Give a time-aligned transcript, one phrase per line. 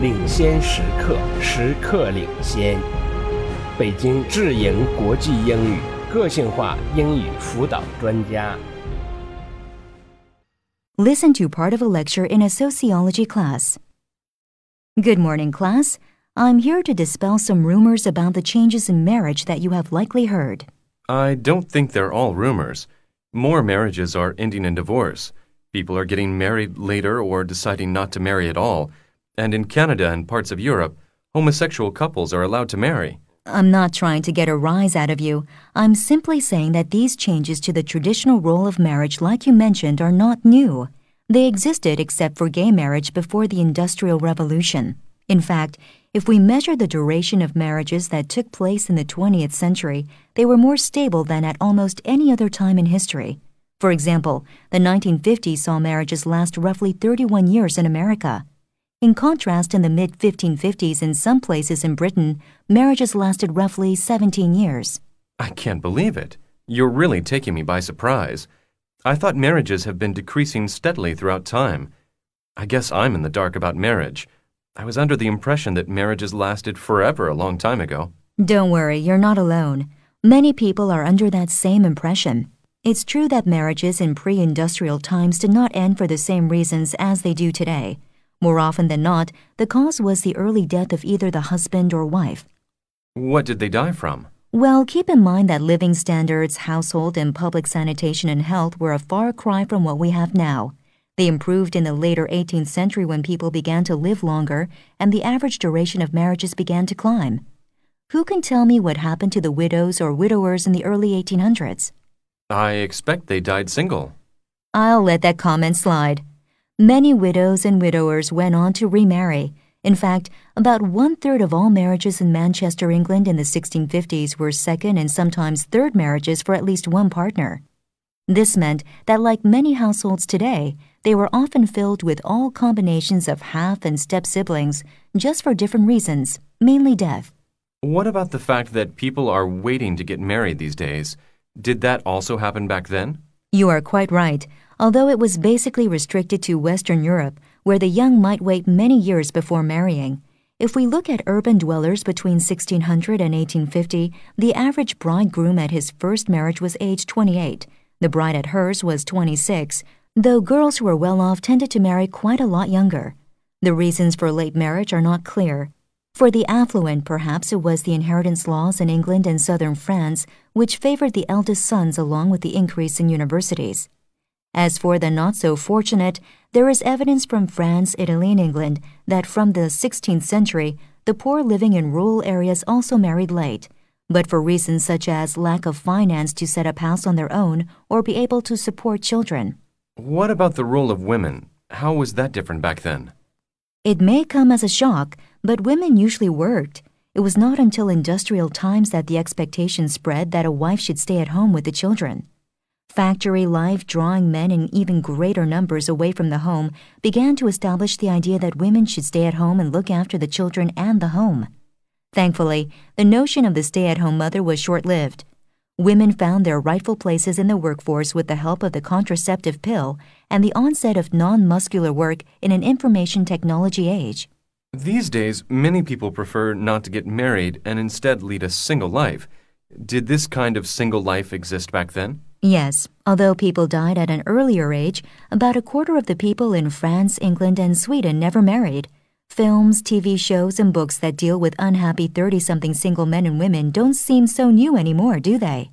[0.00, 2.78] 领先时刻，时刻领先。
[3.78, 5.78] 北京智盈国际英语
[6.12, 8.56] 个性化英语辅导专家。
[10.96, 13.76] Listen to part of a lecture in a sociology class.
[15.00, 15.96] Good morning, class.
[16.34, 20.26] I'm here to dispel some rumors about the changes in marriage that you have likely
[20.26, 20.66] heard.
[21.08, 22.86] I don't think they're all rumors.
[23.32, 25.32] More marriages are ending in divorce.
[25.72, 28.90] People are getting married later or deciding not to marry at all.
[29.38, 30.98] And in Canada and parts of Europe,
[31.32, 33.20] homosexual couples are allowed to marry.
[33.46, 35.46] I'm not trying to get a rise out of you.
[35.76, 40.00] I'm simply saying that these changes to the traditional role of marriage, like you mentioned,
[40.00, 40.88] are not new.
[41.28, 44.96] They existed except for gay marriage before the Industrial Revolution.
[45.28, 45.78] In fact,
[46.12, 50.44] if we measure the duration of marriages that took place in the 20th century, they
[50.44, 53.38] were more stable than at almost any other time in history.
[53.78, 58.44] For example, the 1950s saw marriages last roughly 31 years in America.
[59.00, 64.54] In contrast, in the mid 1550s in some places in Britain, marriages lasted roughly 17
[64.54, 65.00] years.
[65.38, 66.36] I can't believe it.
[66.66, 68.48] You're really taking me by surprise.
[69.04, 71.92] I thought marriages have been decreasing steadily throughout time.
[72.56, 74.26] I guess I'm in the dark about marriage.
[74.74, 78.12] I was under the impression that marriages lasted forever a long time ago.
[78.44, 79.88] Don't worry, you're not alone.
[80.24, 82.50] Many people are under that same impression.
[82.82, 86.96] It's true that marriages in pre industrial times did not end for the same reasons
[86.98, 87.98] as they do today.
[88.40, 92.06] More often than not, the cause was the early death of either the husband or
[92.06, 92.46] wife.
[93.14, 94.28] What did they die from?
[94.52, 98.98] Well, keep in mind that living standards, household and public sanitation and health were a
[98.98, 100.72] far cry from what we have now.
[101.16, 104.68] They improved in the later 18th century when people began to live longer
[105.00, 107.44] and the average duration of marriages began to climb.
[108.12, 111.90] Who can tell me what happened to the widows or widowers in the early 1800s?
[112.48, 114.14] I expect they died single.
[114.72, 116.22] I'll let that comment slide.
[116.80, 119.52] Many widows and widowers went on to remarry.
[119.82, 124.52] In fact, about one third of all marriages in Manchester, England in the 1650s were
[124.52, 127.62] second and sometimes third marriages for at least one partner.
[128.28, 133.42] This meant that, like many households today, they were often filled with all combinations of
[133.42, 134.84] half and step siblings,
[135.16, 137.32] just for different reasons, mainly death.
[137.80, 141.16] What about the fact that people are waiting to get married these days?
[141.60, 143.18] Did that also happen back then?
[143.50, 144.46] You are quite right,
[144.80, 149.30] although it was basically restricted to Western Europe, where the young might wait many years
[149.30, 150.22] before marrying.
[150.58, 155.92] If we look at urban dwellers between 1600 and 1850, the average bridegroom at his
[155.98, 157.66] first marriage was age 28.
[158.00, 159.84] The bride at hers was 26,
[160.16, 163.14] though girls who were well off tended to marry quite a lot younger.
[163.62, 165.70] The reasons for late marriage are not clear.
[166.14, 170.78] For the affluent, perhaps it was the inheritance laws in England and southern France, which
[170.78, 173.88] favored the eldest sons along with the increase in universities.
[174.58, 176.18] As for the not so fortunate,
[176.52, 181.44] there is evidence from France, Italy, and England that from the 16th century, the poor
[181.44, 183.68] living in rural areas also married late,
[184.08, 187.68] but for reasons such as lack of finance to set up house on their own
[187.88, 189.56] or be able to support children.
[189.94, 191.50] What about the role of women?
[191.70, 193.12] How was that different back then?
[193.84, 196.82] It may come as a shock, but women usually worked.
[197.14, 201.18] It was not until industrial times that the expectation spread that a wife should stay
[201.18, 202.26] at home with the children.
[202.98, 207.96] Factory life, drawing men in even greater numbers away from the home, began to establish
[207.96, 211.14] the idea that women should stay at home and look after the children and the
[211.14, 211.46] home.
[212.12, 215.24] Thankfully, the notion of the stay at home mother was short lived.
[215.78, 219.96] Women found their rightful places in the workforce with the help of the contraceptive pill
[220.28, 224.28] and the onset of non muscular work in an information technology age.
[224.72, 229.28] These days, many people prefer not to get married and instead lead a single life.
[229.86, 232.22] Did this kind of single life exist back then?
[232.40, 236.70] Yes, although people died at an earlier age, about a quarter of the people in
[236.70, 238.86] France, England, and Sweden never married.
[239.28, 243.70] Films, TV shows, and books that deal with unhappy 30 something single men and women
[243.70, 245.70] don't seem so new anymore, do they?